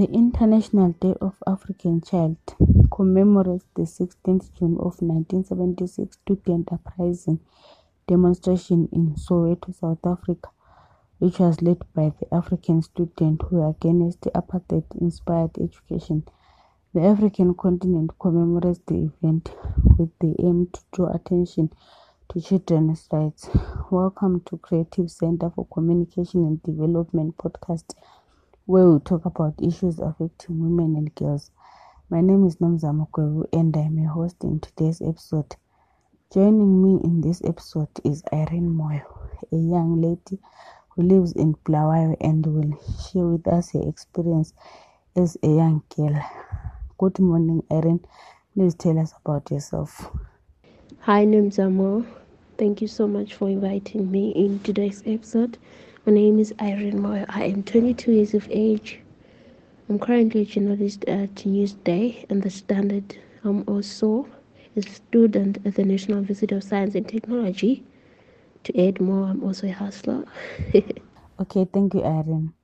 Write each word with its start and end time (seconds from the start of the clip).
The 0.00 0.10
International 0.12 0.92
Day 0.98 1.14
of 1.20 1.42
African 1.46 2.00
Child 2.00 2.38
commemorates 2.90 3.66
the 3.74 3.82
16th 3.82 4.50
June 4.58 4.78
of 4.78 4.96
1976 5.02 6.16
student 6.16 6.72
uprising 6.72 7.38
demonstration 8.08 8.88
in 8.92 9.14
Soweto, 9.16 9.74
South 9.74 9.98
Africa, 10.06 10.48
which 11.18 11.38
was 11.38 11.60
led 11.60 11.82
by 11.92 12.14
the 12.18 12.34
African 12.34 12.80
students 12.80 13.44
who 13.50 13.62
against 13.68 14.22
apartheid-inspired 14.22 15.58
education. 15.60 16.24
The 16.94 17.02
African 17.02 17.52
continent 17.52 18.12
commemorates 18.18 18.80
the 18.86 19.12
event 19.22 19.50
with 19.98 20.18
the 20.18 20.34
aim 20.38 20.68
to 20.72 20.80
draw 20.92 21.12
attention 21.12 21.74
to 22.30 22.40
children's 22.40 23.06
rights. 23.12 23.50
Welcome 23.90 24.40
to 24.46 24.56
Creative 24.56 25.10
Center 25.10 25.50
for 25.50 25.66
Communication 25.66 26.46
and 26.46 26.62
Development 26.62 27.36
podcast 27.36 27.92
where 28.70 28.88
we 28.88 29.00
talk 29.00 29.24
about 29.24 29.52
issues 29.60 29.98
affecting 29.98 30.60
women 30.60 30.94
and 30.94 31.12
girls. 31.16 31.50
My 32.08 32.20
name 32.20 32.46
is 32.46 32.58
Namza 32.58 32.94
Mukwevu 32.94 33.46
and 33.52 33.76
I'm 33.76 33.98
a 33.98 34.08
host 34.08 34.36
in 34.44 34.60
today's 34.60 35.02
episode. 35.02 35.56
Joining 36.32 36.80
me 36.80 37.00
in 37.02 37.20
this 37.20 37.42
episode 37.44 37.88
is 38.04 38.22
Irene 38.32 38.68
Moyo, 38.68 39.02
a 39.50 39.56
young 39.56 40.00
lady 40.00 40.40
who 40.90 41.02
lives 41.02 41.32
in 41.32 41.54
Bulawayo 41.64 42.16
and 42.20 42.46
will 42.46 42.78
share 43.10 43.24
with 43.26 43.48
us 43.48 43.72
her 43.72 43.82
experience 43.88 44.52
as 45.16 45.36
a 45.42 45.48
young 45.48 45.82
girl. 45.96 46.24
Good 46.96 47.18
morning, 47.18 47.64
Irene. 47.72 48.04
Please 48.54 48.76
tell 48.76 49.00
us 49.00 49.12
about 49.26 49.50
yourself. 49.50 50.12
Hi, 51.00 51.26
Namzamo. 51.26 52.06
Thank 52.56 52.82
you 52.82 52.86
so 52.86 53.08
much 53.08 53.34
for 53.34 53.48
inviting 53.48 54.12
me 54.12 54.30
in 54.30 54.60
today's 54.60 55.02
episode. 55.06 55.58
My 56.06 56.14
name 56.14 56.38
is 56.38 56.54
Irene 56.58 56.98
Moyo. 56.98 57.26
I 57.28 57.44
am 57.44 57.62
22 57.62 58.10
years 58.10 58.32
of 58.32 58.48
age. 58.50 59.00
I'm 59.86 59.98
currently 59.98 60.40
a 60.40 60.44
journalist 60.46 61.04
at 61.04 61.34
Newsday 61.34 62.24
and 62.30 62.42
The 62.42 62.48
Standard. 62.48 63.18
I'm 63.44 63.64
also 63.68 64.26
a 64.74 64.80
student 64.80 65.58
at 65.66 65.74
the 65.74 65.84
National 65.84 66.20
Institute 66.20 66.52
of 66.52 66.64
Science 66.64 66.94
and 66.94 67.06
Technology. 67.06 67.84
To 68.64 68.88
add 68.88 68.98
more, 68.98 69.28
I'm 69.28 69.44
also 69.44 69.66
a 69.66 69.72
hustler. 69.72 70.24
okay, 71.40 71.66
thank 71.70 71.92
you, 71.92 72.02
Irene. 72.02 72.54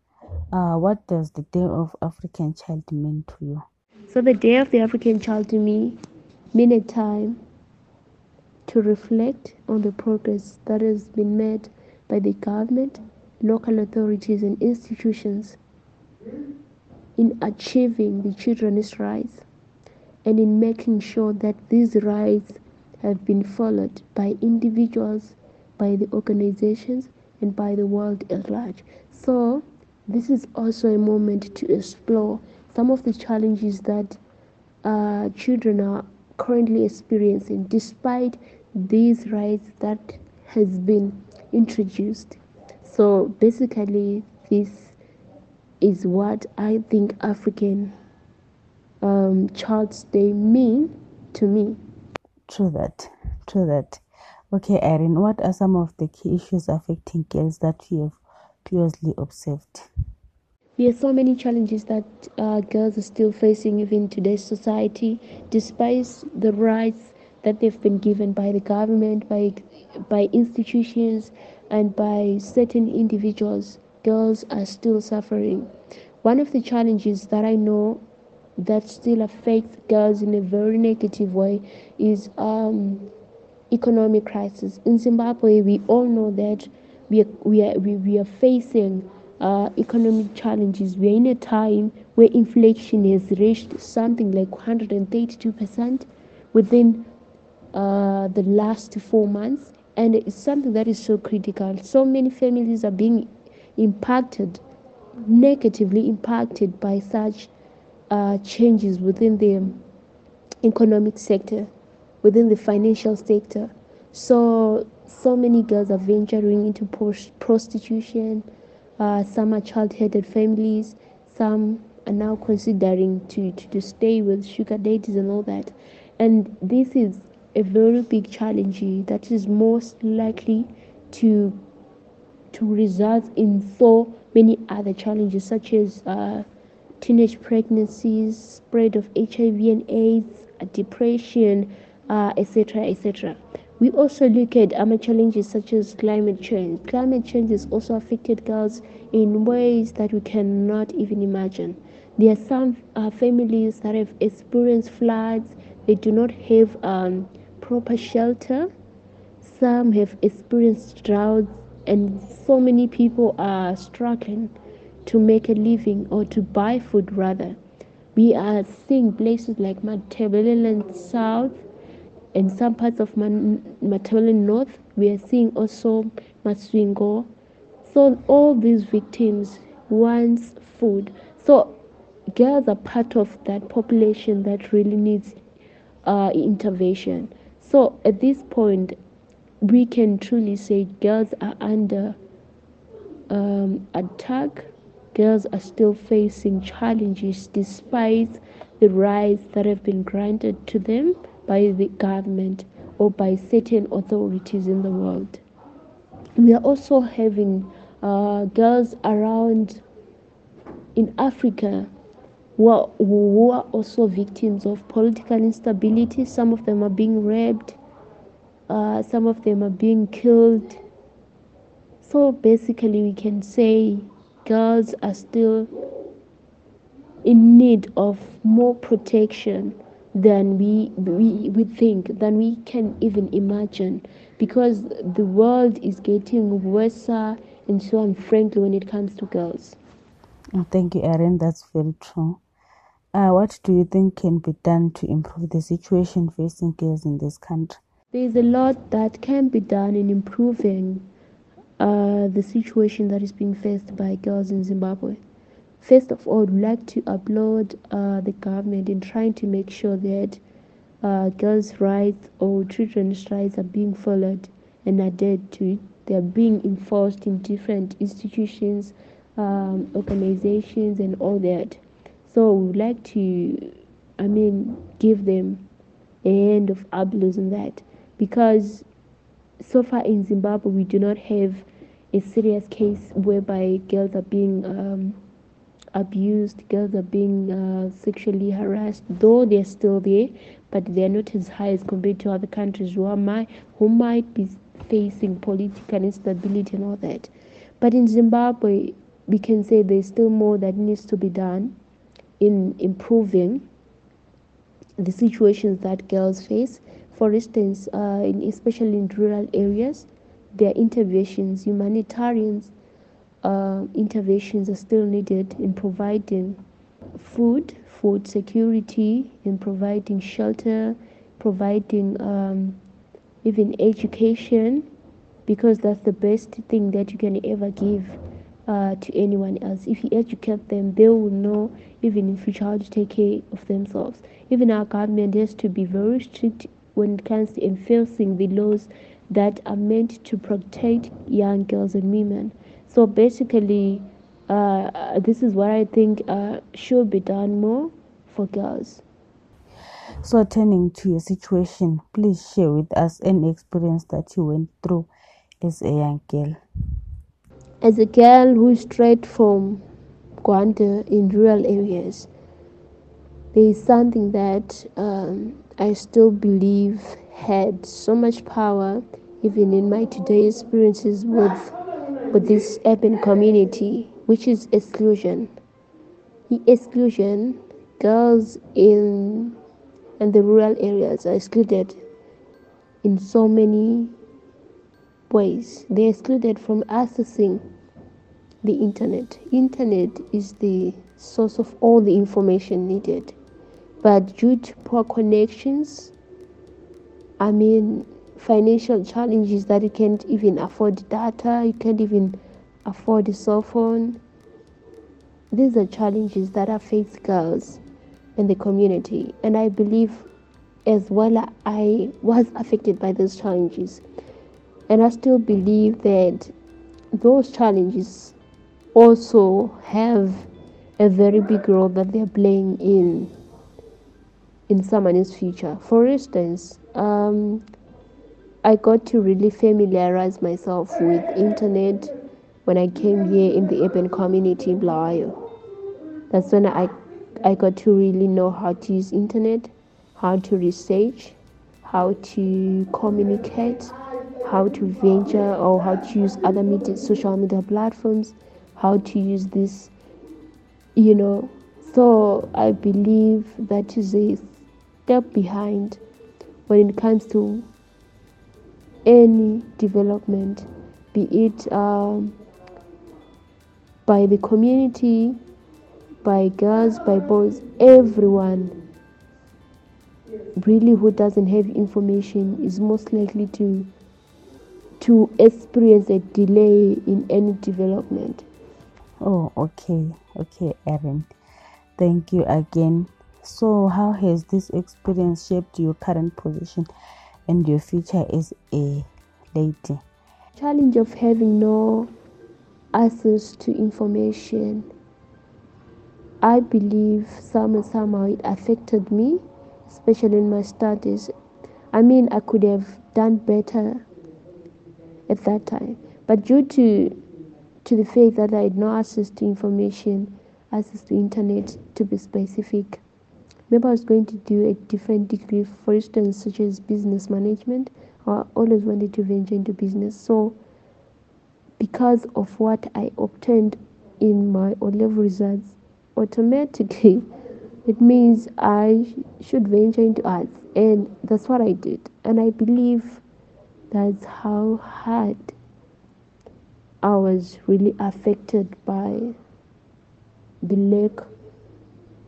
Uh, 0.51 0.77
what 0.77 1.07
does 1.07 1.33
the 1.33 1.43
Day 1.43 1.61
of 1.61 1.95
African 2.01 2.55
Child 2.55 2.91
mean 2.91 3.23
to 3.29 3.45
you? 3.45 3.63
So, 4.09 4.23
the 4.23 4.33
Day 4.33 4.57
of 4.57 4.71
the 4.71 4.81
African 4.81 5.21
Child 5.21 5.51
to 5.51 5.59
me 5.59 5.99
mean 6.55 6.73
a 6.73 6.81
time 6.81 7.39
to 8.69 8.81
reflect 8.81 9.57
on 9.69 9.83
the 9.83 9.93
progress 9.93 10.59
that 10.65 10.81
has 10.81 11.05
been 11.05 11.37
made 11.37 11.69
by 12.09 12.19
the 12.19 12.33
government 12.33 12.99
local 13.43 13.79
authorities 13.79 14.43
and 14.43 14.61
institutions 14.63 15.57
in 17.17 17.39
achieving 17.43 18.23
the 18.23 18.35
children's 18.35 18.99
rights 18.99 19.41
and 20.25 20.41
in 20.41 20.59
making 20.59 21.01
sure 21.01 21.33
that 21.33 21.55
these 21.69 21.97
rights 21.97 22.53
have 23.03 23.25
been 23.25 23.43
followed 23.43 24.03
by 24.15 24.37
individuals, 24.41 25.35
by 25.79 25.97
the 25.97 26.09
organizations, 26.13 27.09
and 27.41 27.55
by 27.55 27.75
the 27.75 27.87
world 27.87 28.25
at 28.33 28.51
large. 28.51 28.83
So, 29.13 29.63
this 30.09 30.31
is 30.31 30.47
also 30.55 30.89
a 30.95 30.99
moment 30.99 31.55
to 31.57 31.73
explore 31.73 32.41
some 32.75 32.91
of 32.91 33.03
the 33.05 33.13
challenges 33.13 33.81
that 33.81 34.17
uh, 34.85 35.29
children 35.31 35.81
are 35.81 36.05
currently 36.37 36.85
experiencing 36.85 37.65
despite 37.65 38.37
these 38.75 39.29
rights 39.31 39.71
that 39.81 39.99
has 40.47 40.79
been 40.79 41.13
introduced 41.53 42.37
so 42.97 43.29
basically, 43.41 44.23
this 44.49 44.71
is 45.83 46.07
what 46.07 46.47
I 46.57 46.83
think 46.89 47.15
African 47.21 47.93
um, 49.03 49.51
Child's 49.51 50.05
Day 50.05 50.33
mean 50.33 50.99
to 51.35 51.45
me. 51.45 51.77
True 52.49 52.71
that. 52.71 53.11
True 53.47 53.67
that. 53.67 54.01
Okay, 54.51 54.81
Irene, 54.81 55.21
what 55.21 55.45
are 55.45 55.53
some 55.53 55.77
of 55.77 55.95
the 55.99 56.09
key 56.09 56.37
issues 56.37 56.69
affecting 56.69 57.27
girls 57.29 57.59
that 57.59 57.85
you 57.91 58.05
have 58.05 58.19
closely 58.65 59.13
observed? 59.19 59.83
There 60.79 60.89
are 60.89 60.95
so 60.95 61.13
many 61.13 61.35
challenges 61.35 61.85
that 61.85 62.05
uh, 62.39 62.61
girls 62.61 62.97
are 62.97 63.03
still 63.03 63.33
facing 63.33 63.81
even 63.81 64.05
in 64.05 64.09
today's 64.09 64.45
society, 64.45 65.21
despite 65.51 66.07
the 66.35 66.53
rights 66.53 67.13
that 67.43 67.61
they've 67.61 67.81
been 67.81 67.99
given 67.99 68.33
by 68.33 68.53
the 68.53 68.61
government, 68.61 69.29
by 69.29 69.55
by 70.09 70.29
institutions, 70.33 71.31
and 71.71 71.95
by 71.97 72.39
certain 72.41 72.89
individuals, 72.89 73.79
girls 74.05 74.45
are 74.51 74.65
still 74.67 75.01
suffering. 75.01 75.69
One 76.23 76.41
of 76.41 76.53
the 76.53 76.61
challenges 76.61 77.27
that 77.27 77.45
I 77.45 77.55
know 77.55 78.01
that 78.59 78.89
still 78.89 79.23
affects 79.23 79.77
girls 79.89 80.23
in 80.23 80.35
a 80.35 80.41
very 80.41 80.79
negative 80.79 81.35
way 81.35 81.61
is 81.99 82.31
um, 82.39 83.11
economic 83.73 84.27
crisis. 84.27 84.81
In 84.85 84.99
Zimbabwe, 84.99 85.61
we 85.61 85.81
all 85.89 86.07
know 86.07 86.31
that 86.33 86.69
we 87.11 87.21
are, 87.23 87.29
we 87.43 87.63
are, 87.63 87.75
we, 87.79 88.19
are 88.19 88.25
facing 88.25 89.09
uh, 89.41 89.71
economic 89.79 90.35
challenges. 90.35 90.97
We 90.97 91.09
are 91.09 91.17
in 91.17 91.27
a 91.27 91.35
time 91.35 91.93
where 92.15 92.29
inflation 92.33 93.05
has 93.13 93.39
reached 93.39 93.79
something 93.79 94.33
like 94.33 94.51
132% 94.51 96.07
within 96.53 97.05
uh, 97.75 98.29
the 98.29 98.43
last 98.43 98.99
four 99.01 99.29
months 99.29 99.73
and 99.97 100.15
it's 100.15 100.35
something 100.37 100.73
that 100.73 100.89
is 100.89 100.99
so 100.99 101.19
critical. 101.19 101.77
So 101.83 102.05
many 102.05 102.31
families 102.31 102.85
are 102.85 102.91
being 102.91 103.29
impacted 103.77 104.61
negatively 105.27 106.09
impacted 106.09 106.79
by 106.79 107.01
such 107.01 107.49
uh, 108.11 108.39
changes 108.39 108.99
within 109.01 109.39
the 109.39 109.63
economic 110.67 111.19
sector 111.19 111.67
within 112.23 112.49
the 112.49 112.57
financial 112.57 113.17
sector. 113.17 113.71
So 114.13 114.87
so 115.07 115.37
many 115.37 115.63
girls 115.63 115.91
are 115.91 115.99
venturing 115.99 116.67
into 116.67 116.85
prostitution. 117.39 118.43
Uh, 118.99 119.23
some 119.23 119.53
are 119.55 119.61
child-headed 119.61 120.27
families. 120.27 120.97
Some 121.37 121.85
are 122.07 122.13
now 122.13 122.37
considering 122.37 123.25
to, 123.29 123.53
to, 123.53 123.69
to 123.69 123.81
stay 123.81 124.23
with 124.23 124.45
sugar 124.45 124.79
daddies 124.79 125.17
and 125.17 125.31
all 125.31 125.43
that. 125.43 125.71
And 126.19 126.57
this 126.61 126.89
is 126.97 127.21
a 127.57 127.63
very 127.63 128.03
big 128.03 128.31
challenge 128.31 128.81
that 129.07 129.33
is 129.33 129.47
most 129.47 130.03
likely 130.05 130.67
to 131.11 131.53
to 132.53 132.65
result 132.75 133.25
in 133.37 133.61
so 133.79 134.15
many 134.35 134.59
other 134.69 134.93
challenges 134.93 135.45
such 135.45 135.73
as 135.73 136.03
uh, 136.07 136.43
teenage 137.01 137.41
pregnancies, 137.41 138.37
spread 138.39 138.95
of 138.97 139.09
HIV 139.17 139.59
and 139.75 139.85
AIDS, 139.91 140.49
uh, 140.61 140.67
depression, 140.73 141.75
etc., 142.11 142.83
uh, 142.83 142.91
etc. 142.91 143.31
Et 143.31 143.61
we 143.79 143.91
also 143.91 144.29
look 144.29 144.57
at 144.57 144.73
other 144.73 144.97
challenges 144.97 145.49
such 145.49 145.73
as 145.73 145.95
climate 145.95 146.41
change. 146.41 146.87
Climate 146.87 147.25
change 147.27 147.51
has 147.51 147.67
also 147.71 147.95
affected 147.95 148.45
girls 148.47 148.81
in 149.13 149.45
ways 149.45 149.93
that 149.93 150.13
we 150.13 150.21
cannot 150.21 150.93
even 150.95 151.23
imagine. 151.23 151.77
There 152.19 152.33
are 152.33 152.37
some 152.37 152.77
uh, 152.97 153.11
families 153.11 153.81
that 153.81 153.95
have 153.95 154.13
experienced 154.21 154.91
floods. 154.91 155.55
They 155.87 155.95
do 155.95 156.11
not 156.11 156.31
have 156.31 156.83
um, 156.83 157.29
proper 157.67 157.97
shelter. 157.97 158.71
Some 159.41 159.91
have 159.93 160.17
experienced 160.23 161.03
droughts, 161.03 161.51
and 161.85 162.23
so 162.47 162.61
many 162.61 162.87
people 162.87 163.35
are 163.39 163.75
struggling 163.75 164.51
to 165.07 165.19
make 165.19 165.49
a 165.49 165.55
living 165.55 166.07
or 166.09 166.25
to 166.27 166.43
buy 166.43 166.79
food 166.79 167.13
rather. 167.13 167.57
We 168.15 168.37
are 168.37 168.63
seeing 168.65 169.13
places 169.13 169.59
like 169.59 169.83
Matabeleland 169.83 170.95
South 170.95 171.51
and 172.37 172.53
some 172.53 172.77
parts 172.77 173.01
of 173.01 173.13
Matabeleland 173.17 174.47
North. 174.47 174.79
We 174.95 175.11
are 175.11 175.19
seeing 175.19 175.51
also 175.57 176.09
Masvingo. 176.45 177.27
So 177.93 178.23
all 178.29 178.55
these 178.55 178.85
victims 178.85 179.59
want 179.89 180.39
food. 180.79 181.13
So 181.45 181.75
girls 182.37 182.69
are 182.69 182.77
part 182.77 183.17
of 183.17 183.37
that 183.45 183.69
population 183.69 184.45
that 184.45 184.73
really 184.73 184.97
needs 184.97 185.35
uh, 186.05 186.31
intervention. 186.33 187.33
So 187.69 187.99
at 188.05 188.21
this 188.21 188.45
point, 188.45 188.93
we 189.61 189.87
can 189.87 190.19
truly 190.19 190.55
say 190.55 190.85
girls 191.01 191.35
are 191.41 191.55
under 191.61 192.15
um, 193.29 193.89
attack. 193.93 194.65
Girls 195.15 195.47
are 195.53 195.59
still 195.59 195.93
facing 195.93 196.61
challenges 196.61 197.49
despite 197.49 198.39
the 198.79 198.89
rights 198.89 199.43
that 199.53 199.67
have 199.67 199.83
been 199.83 200.05
granted 200.05 200.65
to 200.69 200.79
them 200.79 201.17
by 201.47 201.73
the 201.73 201.89
government 201.89 202.65
or 202.99 203.11
by 203.11 203.35
certain 203.35 203.89
authorities 203.91 204.69
in 204.69 204.83
the 204.83 204.91
world. 204.91 205.41
We 206.37 206.55
are 206.55 206.63
also 206.63 207.01
having 207.01 207.69
uh, 208.01 208.45
girls 208.45 208.95
around 209.03 209.83
in 210.95 211.13
Africa 211.19 211.89
who 212.57 212.69
are, 212.69 212.89
who 212.99 213.51
are 213.51 213.63
also 213.73 214.07
victims 214.07 214.67
of 214.67 214.87
political 214.89 215.37
instability. 215.37 216.25
Some 216.25 216.53
of 216.53 216.65
them 216.67 216.83
are 216.83 216.89
being 216.91 217.25
raped, 217.25 217.75
uh, 218.69 219.03
some 219.03 219.27
of 219.27 219.45
them 219.45 219.63
are 219.63 219.71
being 219.71 220.07
killed. 220.09 220.77
So 222.01 222.33
basically, 222.33 223.03
we 223.03 223.13
can 223.13 223.43
say 223.43 223.99
girls 224.45 224.95
are 225.03 225.15
still 225.15 225.69
in 227.25 227.59
need 227.59 227.93
of 227.97 228.19
more 228.45 228.75
protection 228.75 229.75
than 230.15 230.57
we, 230.59 230.87
we, 230.97 231.51
we 231.51 231.65
think, 231.65 232.19
than 232.19 232.39
we 232.39 232.57
can 232.65 232.97
even 233.01 233.29
imagine. 233.35 234.03
Because 234.39 234.83
the 234.85 235.25
world 235.25 235.79
is 235.83 236.01
getting 236.01 236.63
worse 236.63 237.09
and 237.09 237.83
so 237.83 238.03
unfriendly 238.03 238.63
when 238.63 238.75
it 238.75 238.89
comes 238.89 239.15
to 239.17 239.27
girls. 239.27 239.77
Thank 240.71 240.95
you, 240.95 241.03
Irene. 241.03 241.39
That's 241.39 241.65
very 241.73 241.95
true. 242.01 242.41
Uh, 243.17 243.31
what 243.31 243.59
do 243.63 243.73
you 243.73 243.87
think 243.87 244.15
can 244.15 244.37
be 244.37 244.53
done 244.63 244.91
to 244.91 245.07
improve 245.07 245.49
the 245.49 245.63
situation 245.63 246.29
facing 246.29 246.73
girls 246.73 247.07
in 247.07 247.17
this 247.17 247.39
country? 247.39 247.81
There 248.13 248.21
is 248.21 248.37
a 248.37 248.43
lot 248.43 248.91
that 248.91 249.23
can 249.23 249.49
be 249.49 249.59
done 249.59 249.97
in 249.97 250.11
improving 250.11 251.01
uh, 251.81 252.29
the 252.29 252.43
situation 252.43 253.09
that 253.09 253.23
is 253.23 253.33
being 253.33 253.55
faced 253.55 253.97
by 253.97 254.17
girls 254.17 254.51
in 254.51 254.63
Zimbabwe. 254.65 255.17
First 255.81 256.11
of 256.11 256.29
all, 256.29 256.45
we'd 256.45 256.61
like 256.61 256.85
to 256.89 257.03
applaud 257.07 257.79
uh, 257.91 258.21
the 258.21 258.33
government 258.33 258.91
in 258.91 259.01
trying 259.01 259.33
to 259.33 259.47
make 259.47 259.71
sure 259.71 259.97
that 259.97 260.39
uh, 261.03 261.31
girls' 261.31 261.81
rights 261.81 262.29
or 262.39 262.65
children's 262.65 263.31
rights 263.31 263.57
are 263.57 263.63
being 263.63 263.95
followed 263.95 264.47
and 264.85 265.01
adhered 265.01 265.51
to. 265.53 265.79
They 266.05 266.17
are 266.17 266.21
being 266.21 266.63
enforced 266.67 267.27
in 267.27 267.39
different 267.39 267.97
institutions, 267.99 268.93
um, 269.39 269.91
organizations, 269.95 271.01
and 271.01 271.19
all 271.19 271.39
that. 271.39 271.79
So 272.37 272.53
we'd 272.53 272.77
like 272.77 273.03
to, 273.15 273.73
I 274.19 274.25
mean, 274.25 274.77
give 274.99 275.25
them 275.25 275.71
a 276.23 276.29
hand 276.29 276.69
of 276.69 276.85
applause 276.93 277.39
in 277.39 277.49
that 277.49 277.81
because 278.19 278.85
so 279.63 279.83
far 279.83 280.05
in 280.05 280.23
Zimbabwe 280.23 280.71
we 280.71 280.85
do 280.85 280.99
not 280.99 281.17
have 281.17 281.65
a 282.13 282.21
serious 282.21 282.67
case 282.69 283.11
whereby 283.15 283.81
girls 283.89 284.15
are 284.15 284.21
being 284.21 284.67
um, 284.67 285.15
abused, 285.95 286.69
girls 286.69 286.95
are 286.95 287.01
being 287.01 287.51
uh, 287.51 287.91
sexually 287.91 288.51
harassed, 288.51 289.05
though 289.09 289.47
they're 289.47 289.65
still 289.65 289.99
there, 290.01 290.29
but 290.71 290.95
they're 290.95 291.09
not 291.09 291.35
as 291.35 291.49
high 291.49 291.71
as 291.71 291.83
compared 291.85 292.19
to 292.19 292.31
other 292.31 292.47
countries 292.47 292.93
who, 292.93 293.07
are 293.07 293.47
who 293.79 293.89
might 293.89 294.35
be 294.35 294.47
facing 294.91 295.41
political 295.41 296.05
instability 296.05 296.77
and 296.77 296.85
all 296.85 296.97
that. 296.97 297.31
But 297.81 297.95
in 297.95 298.07
Zimbabwe, 298.07 298.93
we 299.27 299.39
can 299.39 299.65
say 299.65 299.81
there's 299.81 300.09
still 300.09 300.29
more 300.29 300.59
that 300.59 300.75
needs 300.75 301.07
to 301.07 301.17
be 301.17 301.31
done 301.31 301.75
in 302.41 302.75
improving 302.79 303.67
the 304.99 305.13
situations 305.13 305.81
that 305.81 306.09
girls 306.09 306.47
face. 306.47 306.81
For 307.13 307.33
instance, 307.33 307.89
uh, 307.95 308.23
in, 308.25 308.43
especially 308.43 308.99
in 308.99 309.09
rural 309.09 309.49
areas, 309.55 310.07
their 310.55 310.73
interventions, 310.73 311.65
humanitarians 311.65 312.71
uh, 313.45 313.87
interventions 313.95 314.69
are 314.69 314.75
still 314.75 315.05
needed 315.05 315.55
in 315.59 315.73
providing 315.73 316.57
food, 317.19 317.77
food 317.87 318.27
security, 318.27 319.31
in 319.45 319.57
providing 319.59 320.19
shelter, 320.19 320.97
providing 321.39 322.21
um, 322.21 322.75
even 323.45 323.81
education, 323.81 324.83
because 325.47 325.79
that's 325.79 326.01
the 326.01 326.13
best 326.13 326.51
thing 326.69 326.91
that 326.91 327.13
you 327.13 327.19
can 327.19 327.45
ever 327.47 327.71
give 327.71 328.05
uh, 328.67 328.95
to 328.97 329.15
anyone 329.17 329.59
else. 329.63 329.87
If 329.87 330.03
you 330.05 330.11
educate 330.13 330.69
them, 330.69 330.95
they 330.95 331.09
will 331.09 331.31
know 331.31 331.75
even 332.03 332.29
in 332.29 332.37
future 332.37 332.65
how 332.65 332.79
to 332.79 332.91
take 332.91 333.11
care 333.11 333.41
of 333.53 333.67
themselves. 333.67 334.23
Even 334.51 334.71
our 334.71 334.85
government 334.85 335.35
has 335.35 335.55
to 335.55 335.69
be 335.69 335.85
very 335.85 336.21
strict 336.21 336.67
when 336.95 337.19
it 337.19 337.25
comes 337.25 337.53
to 337.53 337.65
enforcing 337.65 338.37
the 338.37 338.49
laws 338.49 338.89
that 339.31 339.61
are 339.67 339.77
meant 339.77 340.25
to 340.25 340.37
protect 340.37 341.11
young 341.29 341.65
girls 341.65 341.95
and 341.95 342.11
women. 342.13 342.53
So 342.89 343.07
basically, 343.07 344.01
uh, 344.49 345.19
this 345.19 345.43
is 345.43 345.55
what 345.55 345.71
I 345.71 345.85
think 345.85 346.23
uh, 346.29 346.61
should 346.75 347.11
be 347.11 347.21
done 347.21 347.61
more 347.61 347.91
for 348.35 348.47
girls. 348.47 349.03
So, 350.23 350.45
turning 350.45 350.93
to 350.93 351.11
your 351.11 351.21
situation, 351.21 352.01
please 352.13 352.53
share 352.55 352.71
with 352.71 352.97
us 352.97 353.21
any 353.23 353.51
experience 353.51 354.05
that 354.11 354.37
you 354.37 354.45
went 354.45 354.71
through 354.83 355.07
as 355.63 355.83
a 355.83 355.91
young 355.91 356.21
girl. 356.29 356.57
As 357.83 357.99
a 357.99 358.07
girl 358.07 358.55
who 358.55 358.71
is 358.71 358.81
straight 358.81 359.27
from 359.27 359.83
Gwanda 360.43 361.07
in 361.09 361.29
rural 361.29 361.67
areas, 361.67 362.27
there 363.55 363.65
is 363.65 363.83
something 363.83 364.33
that 364.33 364.87
um, 364.97 365.63
I 365.79 365.93
still 365.93 366.31
believe 366.31 367.03
had 367.35 367.85
so 367.85 368.15
much 368.15 368.45
power, 368.47 369.03
even 369.43 369.75
in 369.75 369.91
my 369.91 370.07
today 370.07 370.47
experiences 370.47 371.25
with 371.27 371.73
with 372.33 372.49
this 372.49 372.79
urban 372.87 373.19
community, 373.21 374.09
which 374.25 374.49
is 374.49 374.69
exclusion. 374.73 375.49
The 376.49 376.63
exclusion, 376.67 377.59
girls 378.01 378.57
in 378.75 379.55
and 380.19 380.33
the 380.33 380.43
rural 380.43 380.75
areas 380.81 381.27
are 381.27 381.35
excluded 381.35 381.95
in 383.05 383.19
so 383.19 383.47
many 383.47 384.09
ways. 385.33 385.85
They're 385.91 386.11
excluded 386.11 386.59
from 386.59 386.83
accessing 386.85 387.61
the 388.65 388.75
internet. 388.75 389.39
Internet 389.53 390.21
is 390.33 390.53
the 390.55 390.93
source 391.17 391.59
of 391.59 391.75
all 391.81 392.01
the 392.01 392.17
information 392.17 392.87
needed. 392.89 393.33
But 394.03 394.37
due 394.37 394.57
to 394.57 394.75
poor 394.85 395.05
connections, 395.05 396.13
I 397.41 397.51
mean 397.51 398.07
financial 398.37 399.05
challenges 399.05 399.67
that 399.67 399.83
you 399.83 399.91
can't 399.91 400.25
even 400.27 400.59
afford 400.59 401.09
data, 401.09 401.63
you 401.67 401.73
can't 401.73 402.01
even 402.01 402.39
afford 402.85 403.29
a 403.29 403.33
cell 403.33 403.63
phone. 403.63 404.21
These 405.53 405.77
are 405.77 405.87
challenges 405.87 406.51
that 406.53 406.69
affect 406.69 407.23
girls 407.23 407.79
in 408.37 408.47
the 408.47 408.55
community, 408.55 409.35
and 409.43 409.57
I 409.57 409.69
believe 409.69 410.13
as 410.87 411.11
well 411.11 411.53
I 411.65 412.11
was 412.23 412.47
affected 412.55 412.99
by 412.99 413.13
those 413.13 413.37
challenges, 413.37 414.01
and 414.89 415.03
I 415.03 415.09
still 415.11 415.39
believe 415.39 416.03
that 416.03 416.51
those 417.13 417.51
challenges 417.51 418.35
also 418.95 419.77
have 419.85 420.33
a 420.99 421.09
very 421.09 421.41
big 421.41 421.69
role 421.69 421.89
that 421.91 422.13
they're 422.13 422.27
playing 422.27 422.81
in 422.81 423.31
in 424.69 424.83
someone's 424.83 425.37
future. 425.37 425.77
For 425.81 426.07
instance, 426.07 426.79
um, 426.95 427.65
I 428.65 428.77
got 428.77 429.07
to 429.07 429.21
really 429.21 429.51
familiarize 429.51 430.43
myself 430.43 430.91
with 431.01 431.23
internet 431.37 432.09
when 432.65 432.77
I 432.77 432.89
came 432.89 433.31
here 433.31 433.53
in 433.55 433.69
the 433.69 433.85
urban 433.85 434.09
community 434.09 434.73
in 434.73 434.81
Blayo. 434.81 435.51
That's 436.33 436.53
when 436.53 436.67
I 436.67 436.89
I 437.45 437.55
got 437.55 437.77
to 437.79 437.95
really 437.95 438.27
know 438.27 438.51
how 438.51 438.73
to 438.73 438.93
use 438.93 439.13
internet, 439.13 439.71
how 440.17 440.39
to 440.39 440.57
research, 440.57 441.33
how 441.85 442.15
to 442.21 442.89
communicate, 442.93 443.93
how 444.51 444.69
to 444.69 444.87
venture 444.87 445.55
or 445.55 445.83
how 445.83 445.97
to 445.97 446.19
use 446.19 446.39
other 446.45 446.63
media, 446.63 446.97
social 446.97 447.37
media 447.37 447.63
platforms, 447.63 448.35
how 448.77 448.99
to 448.99 449.19
use 449.19 449.47
this, 449.49 449.91
you 450.95 451.15
know. 451.15 451.51
So 451.95 452.49
I 452.55 452.73
believe 452.73 453.47
that 453.59 453.97
is 453.97 454.15
a 454.15 454.37
step 455.05 455.33
behind 455.33 455.99
when 456.67 456.91
it 456.91 456.97
comes 456.97 457.27
to 457.29 457.63
any 459.05 459.63
development, 459.79 460.67
be 461.13 461.23
it 461.25 461.73
um, 461.73 462.35
by 464.05 464.27
the 464.27 464.39
community, 464.39 465.35
by 466.23 466.49
girls, 466.49 466.99
by 467.01 467.19
boys, 467.19 467.63
everyone 467.79 468.83
really 470.65 470.93
who 470.93 471.11
doesn't 471.11 471.47
have 471.47 471.69
information 471.71 472.63
is 472.65 472.81
most 472.81 473.13
likely 473.13 473.47
to 473.49 473.87
to 475.01 475.31
experience 475.39 476.11
a 476.11 476.19
delay 476.19 476.93
in 477.07 477.27
any 477.31 477.53
development. 477.61 478.45
Oh, 479.21 479.53
okay, 479.57 480.15
okay, 480.37 480.75
Irene. 480.87 481.25
Thank 481.99 482.33
you 482.33 482.45
again. 482.45 483.09
So, 483.43 483.89
how 483.89 484.13
has 484.13 484.45
this 484.45 484.71
experience 484.71 485.47
shaped 485.47 485.79
your 485.79 485.95
current 485.95 486.37
position 486.37 486.87
and 487.49 487.67
your 487.69 487.79
future 487.79 488.27
as 488.33 488.53
a 488.73 489.05
lady? 489.55 490.01
Challenge 490.59 490.97
of 490.97 491.15
having 491.15 491.59
no 491.59 492.09
access 492.93 493.55
to 493.57 493.73
information. 493.73 494.91
I 496.43 496.61
believe 496.61 497.29
somehow 497.41 497.83
somehow 497.83 498.25
it 498.25 498.41
affected 498.45 499.11
me, 499.11 499.39
especially 499.89 500.39
in 500.39 500.51
my 500.51 500.63
studies. 500.63 501.31
I 501.93 502.03
mean, 502.03 502.29
I 502.31 502.41
could 502.41 502.63
have 502.63 502.99
done 503.15 503.37
better 503.37 504.07
at 505.29 505.45
that 505.45 505.67
time, 505.67 505.97
but 506.27 506.45
due 506.45 506.63
to 506.65 507.23
to 507.85 507.97
the 507.97 508.05
fact 508.05 508.35
that 508.37 508.53
I 508.53 508.63
had 508.63 508.77
no 508.77 508.99
access 508.99 509.31
to 509.31 509.45
information, 509.45 510.37
access 510.73 511.03
to 511.03 511.15
internet 511.15 511.77
to 511.95 512.05
be 512.05 512.17
specific, 512.17 513.01
maybe 513.71 513.85
I 513.85 513.93
was 513.93 514.05
going 514.05 514.27
to 514.27 514.35
do 514.35 514.69
a 514.69 514.75
different 514.75 515.29
degree, 515.29 515.65
for 515.85 515.95
instance, 515.95 516.43
such 516.43 516.59
as 516.61 516.81
business 516.81 517.31
management. 517.31 517.91
I 518.27 518.43
always 518.57 518.83
wanted 518.83 519.15
to 519.15 519.23
venture 519.23 519.55
into 519.55 519.73
business. 519.73 520.21
So, 520.21 520.57
because 521.79 522.27
of 522.35 522.59
what 522.59 522.91
I 522.97 523.13
obtained 523.19 523.77
in 524.19 524.51
my 524.51 524.75
O 524.81 524.87
level 524.87 525.23
results, 525.23 525.69
automatically 526.17 527.23
it 527.87 528.01
means 528.01 528.49
I 528.59 529.15
should 529.41 529.69
venture 529.69 530.03
into 530.03 530.27
arts. 530.27 530.59
And 530.75 531.15
that's 531.23 531.49
what 531.49 531.61
I 531.61 531.73
did. 531.73 532.11
And 532.25 532.41
I 532.41 532.51
believe 532.51 533.21
that's 533.91 534.25
how 534.25 534.81
hard 534.83 535.37
I 537.03 537.17
was 537.17 537.59
really 537.67 537.95
affected 537.99 538.77
by 538.85 539.35
the 540.63 540.77
lack 540.77 541.27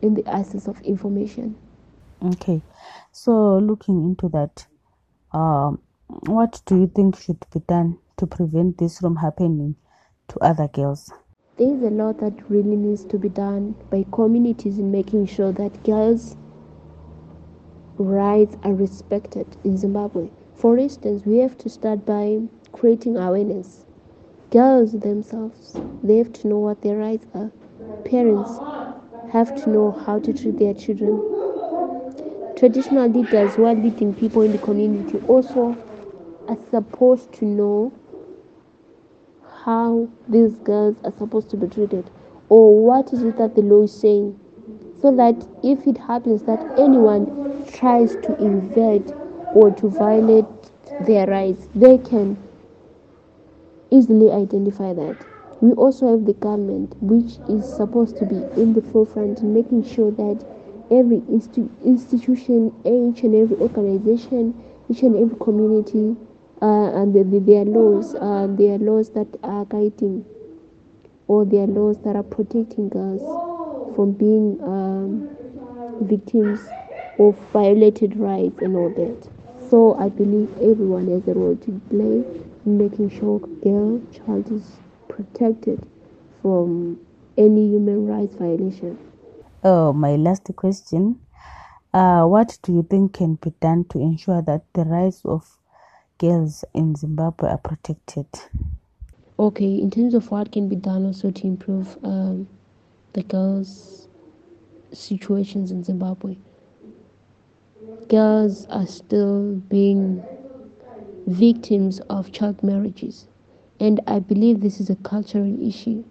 in 0.01 0.13
the 0.13 0.25
access 0.27 0.67
of 0.67 0.79
information. 0.81 1.55
Okay, 2.23 2.61
so 3.11 3.57
looking 3.57 4.03
into 4.03 4.29
that, 4.29 4.65
um, 5.31 5.81
what 6.07 6.61
do 6.65 6.79
you 6.79 6.87
think 6.87 7.17
should 7.17 7.45
be 7.53 7.59
done 7.61 7.97
to 8.17 8.27
prevent 8.27 8.77
this 8.77 8.99
from 8.99 9.17
happening 9.17 9.75
to 10.29 10.39
other 10.39 10.67
girls? 10.67 11.11
There 11.57 11.73
is 11.75 11.81
a 11.83 11.89
lot 11.89 12.19
that 12.19 12.49
really 12.49 12.75
needs 12.75 13.03
to 13.05 13.17
be 13.17 13.29
done 13.29 13.75
by 13.89 14.05
communities 14.11 14.79
in 14.79 14.91
making 14.91 15.27
sure 15.27 15.51
that 15.53 15.83
girls' 15.83 16.37
rights 17.97 18.55
are 18.63 18.73
respected 18.73 19.45
in 19.63 19.77
Zimbabwe. 19.77 20.29
For 20.59 20.77
instance, 20.77 21.25
we 21.25 21.37
have 21.37 21.57
to 21.59 21.69
start 21.69 22.05
by 22.05 22.41
creating 22.73 23.15
awareness. 23.15 23.85
Girls 24.51 24.91
themselves, 24.91 25.79
they 26.03 26.17
have 26.17 26.33
to 26.33 26.49
know 26.49 26.59
what 26.59 26.81
their 26.81 26.97
rights 26.97 27.25
are. 27.33 27.49
Parents 28.03 28.59
have 29.31 29.55
to 29.63 29.69
know 29.69 29.91
how 29.91 30.19
to 30.19 30.33
treat 30.33 30.59
their 30.59 30.73
children. 30.73 31.17
Traditional 32.57 33.07
leaders 33.07 33.55
who 33.55 33.63
are 33.63 33.73
leading 33.73 34.13
people 34.13 34.41
in 34.41 34.51
the 34.51 34.57
community 34.57 35.19
also 35.29 35.77
are 36.49 36.57
supposed 36.69 37.31
to 37.35 37.45
know 37.45 37.93
how 39.63 40.09
these 40.27 40.55
girls 40.57 40.97
are 41.05 41.13
supposed 41.17 41.49
to 41.51 41.55
be 41.55 41.67
treated 41.67 42.09
or 42.49 42.83
what 42.83 43.13
is 43.13 43.23
it 43.23 43.37
that 43.37 43.55
the 43.55 43.61
law 43.61 43.83
is 43.83 43.93
saying 43.93 44.37
so 45.01 45.15
that 45.15 45.35
if 45.63 45.87
it 45.87 45.97
happens 45.97 46.43
that 46.43 46.59
anyone 46.77 47.63
tries 47.71 48.15
to 48.17 48.35
invade 48.43 49.13
or 49.53 49.71
to 49.71 49.89
violate 49.89 50.45
their 51.07 51.25
rights 51.27 51.67
they 51.75 51.97
can 51.97 52.37
easily 53.91 54.31
identify 54.31 54.93
that. 54.93 55.25
We 55.61 55.73
also 55.73 56.11
have 56.11 56.25
the 56.25 56.33
government 56.33 56.95
which 57.01 57.37
is 57.49 57.65
supposed 57.67 58.17
to 58.19 58.25
be 58.25 58.37
in 58.61 58.73
the 58.73 58.81
forefront 58.81 59.39
in 59.39 59.53
making 59.53 59.83
sure 59.83 60.11
that 60.11 60.45
every 60.89 61.19
institu- 61.21 61.69
institution 61.83 62.73
each 62.85 63.23
and 63.23 63.35
every 63.35 63.57
organization 63.57 64.55
each 64.89 65.03
and 65.03 65.15
every 65.15 65.37
community 65.39 66.15
uh, 66.61 67.01
and 67.01 67.13
the, 67.13 67.23
the, 67.23 67.39
their 67.39 67.65
laws 67.65 68.15
uh, 68.15 68.47
their 68.49 68.77
laws 68.77 69.09
that 69.11 69.27
are 69.43 69.65
guiding 69.65 70.25
or 71.27 71.45
their 71.45 71.67
laws 71.67 71.97
that 71.99 72.15
are 72.15 72.23
protecting 72.23 72.87
us 72.93 73.21
from 73.95 74.13
being 74.13 74.57
um, 74.63 75.29
victims 76.07 76.61
of 77.19 77.37
violated 77.51 78.15
rights 78.17 78.61
and 78.61 78.75
all 78.75 78.89
that 78.89 79.29
so 79.69 79.95
i 79.99 80.09
believe 80.09 80.49
everyone 80.57 81.07
has 81.07 81.27
a 81.27 81.33
role 81.33 81.55
to 81.57 81.71
play 81.89 82.23
in 82.65 82.77
making 82.77 83.09
sure 83.09 83.39
girl 83.39 84.01
child 84.11 84.51
is 84.51 84.63
protected 85.07 85.81
from 86.41 86.99
any 87.37 87.67
human 87.69 88.07
rights 88.07 88.35
violation 88.35 88.97
Oh, 89.61 89.91
my 89.91 90.15
last 90.15 90.49
question. 90.55 91.19
Uh, 91.93 92.23
what 92.23 92.57
do 92.63 92.71
you 92.71 92.81
think 92.89 93.11
can 93.13 93.35
be 93.35 93.51
done 93.59 93.83
to 93.89 93.99
ensure 93.99 94.41
that 94.43 94.63
the 94.73 94.85
rights 94.85 95.19
of 95.25 95.59
girls 96.17 96.63
in 96.73 96.95
Zimbabwe 96.95 97.49
are 97.49 97.57
protected? 97.57 98.27
okay 99.37 99.75
in 99.75 99.91
terms 99.91 100.13
of 100.13 100.31
what 100.31 100.51
can 100.51 100.69
be 100.69 100.75
done 100.77 101.05
also 101.05 101.29
to 101.31 101.45
improve 101.45 101.97
um, 102.03 102.47
the 103.13 103.23
girls 103.23 104.07
situations 104.93 105.71
in 105.71 105.83
zimbabwe 105.83 106.35
girls 108.09 108.65
are 108.67 108.85
still 108.87 109.55
being 109.69 110.23
victims 111.27 111.99
of 112.09 112.31
child 112.31 112.63
marriages. 112.63 113.27
And 113.79 113.99
i 114.07 114.19
believe 114.19 114.59
this 114.61 114.79
is 114.79 114.89
a 114.89 114.95
cultural 114.95 115.61
issue. 115.65 116.03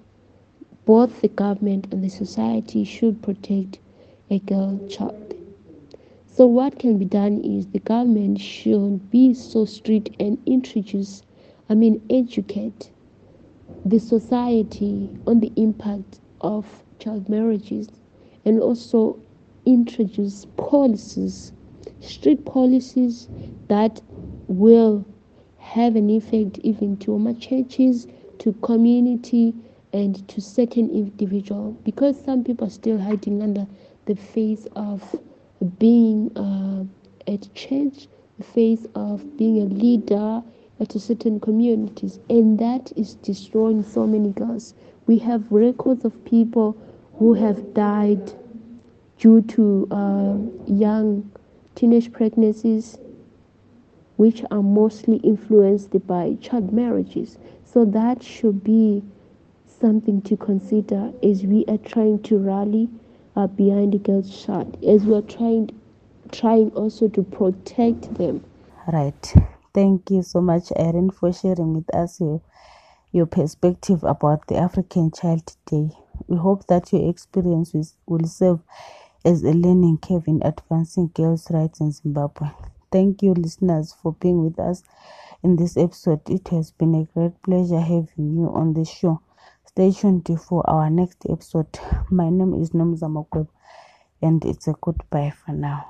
Both 0.87 1.21
the 1.21 1.29
government 1.29 1.89
and 1.93 2.03
the 2.05 2.09
society 2.09 2.85
should 2.85 3.23
protect 3.23 3.79
a 4.31 4.39
girl 4.39 4.81
child. 4.89 5.35
So 6.27 6.47
what 6.47 6.79
can 6.79 6.99
be 6.99 7.05
done 7.05 7.41
is 7.41 7.67
the 7.67 7.81
government 7.81 8.41
should 8.41 9.11
be 9.11 9.35
so 9.35 9.65
strict 9.65 10.11
and 10.21 10.39
introduce 10.47 11.23
i 11.69 11.75
mean 11.75 12.01
educate 12.11 12.91
the 13.85 13.99
society 13.99 15.09
on 15.27 15.41
the 15.41 15.53
impact 15.57 16.21
of 16.41 16.85
child 16.99 17.29
marriages 17.29 17.89
and 18.45 18.61
also 18.61 19.19
introduce 19.67 20.47
policies, 20.57 21.53
strict 22.01 22.45
policies 22.45 23.29
that 23.69 24.01
will 24.49 25.05
have 25.59 25.97
an 25.97 26.09
effect 26.11 26.59
even 26.63 26.97
to 26.99 27.15
our 27.27 27.33
churches, 27.35 28.07
to 28.39 28.53
community, 28.55 29.55
and 29.93 30.27
to 30.29 30.41
certain 30.41 30.91
individual 30.91 31.77
because 31.85 32.19
some 32.21 32.45
people 32.45 32.67
are 32.67 32.71
still 32.71 32.99
hiding 32.99 33.43
under 33.43 33.67
the 34.07 34.15
face 34.15 34.67
of 34.77 35.15
being 35.79 36.31
uh, 36.37 36.85
at 37.31 37.53
church, 37.55 38.09
the 38.39 38.45
face 38.45 38.87
of 38.95 39.37
being 39.37 39.59
a 39.61 39.65
leader 39.65 40.43
at 40.81 40.93
certain 40.93 41.41
communities, 41.41 42.19
and 42.31 42.59
that 42.59 42.93
is 42.97 43.15
destroying 43.17 43.83
so 43.83 44.07
many 44.07 44.31
girls. 44.31 44.75
We 45.07 45.19
have 45.19 45.51
records 45.51 46.05
of 46.05 46.25
people 46.25 46.77
who 47.19 47.35
have 47.35 47.75
died 47.75 48.33
due 49.19 49.43
to 49.43 49.89
uh, 49.91 50.37
young 50.67 51.31
teenage 51.79 52.13
pregnancies, 52.13 52.99
which 54.17 54.43
are 54.51 54.63
mostly 54.63 55.19
influenced 55.19 56.05
by 56.09 56.37
child 56.41 56.73
marriages. 56.73 57.39
So 57.65 57.85
that 57.85 58.21
should 58.21 58.65
be 58.65 59.05
something 59.81 60.21
to 60.23 60.37
consider 60.37 61.13
as 61.23 61.45
we 61.45 61.65
are 61.67 61.79
trying 61.79 62.21
to 62.25 62.37
rally 62.39 62.89
uh, 63.37 63.47
behind 63.47 63.93
the 63.93 63.99
girls' 63.99 64.45
child, 64.45 64.77
as 64.85 65.05
we 65.05 65.15
are 65.15 65.23
trying 65.23 65.71
trying 66.33 66.71
also 66.73 67.07
to 67.09 67.23
protect 67.23 68.13
them. 68.15 68.43
Right. 68.93 69.35
Thank 69.73 70.11
you 70.11 70.23
so 70.23 70.41
much, 70.41 70.73
Irene, 70.77 71.11
for 71.11 71.33
sharing 71.33 71.75
with 71.75 71.95
us 71.95 72.21
your, 72.21 72.43
your 73.13 73.27
perspective 73.27 74.03
about 74.03 74.49
the 74.49 74.57
African 74.57 75.13
Child 75.13 75.57
Day. 75.67 75.91
We 76.27 76.37
hope 76.37 76.67
that 76.67 76.93
your 76.93 77.09
experience 77.09 77.73
will, 77.73 77.87
will 78.07 78.27
serve 78.27 78.61
as 79.29 79.43
a 79.45 79.53
learning 79.53 79.99
curve 79.99 80.27
in 80.27 80.41
advancing 80.43 81.11
girls' 81.13 81.51
rights 81.51 81.81
in 81.81 81.93
Zimbabwe. 81.93 82.49
Thank 82.91 83.23
you, 83.23 83.35
listeners, 83.35 83.93
for 83.93 84.15
being 84.15 84.43
with 84.43 84.59
us 84.59 84.83
in 85.43 85.57
this 85.57 85.77
episode. 85.77 86.23
It 86.31 86.49
has 86.49 86.71
been 86.71 86.95
a 86.95 87.05
great 87.13 87.43
pleasure 87.43 87.81
having 87.81 88.33
you 88.39 88.51
on 88.55 88.73
the 88.73 88.87
show. 88.87 89.21
Stay 89.67 89.93
tuned 89.93 90.27
for 90.41 90.69
our 90.69 90.89
next 90.89 91.27
episode. 91.29 91.79
My 92.11 92.31
name 92.31 92.55
is 92.55 92.71
Nomza 92.71 93.07
Mokweb, 93.07 93.49
and 94.23 94.43
it's 94.47 94.67
a 94.67 94.75
goodbye 94.81 95.35
for 95.45 95.53
now. 95.53 95.85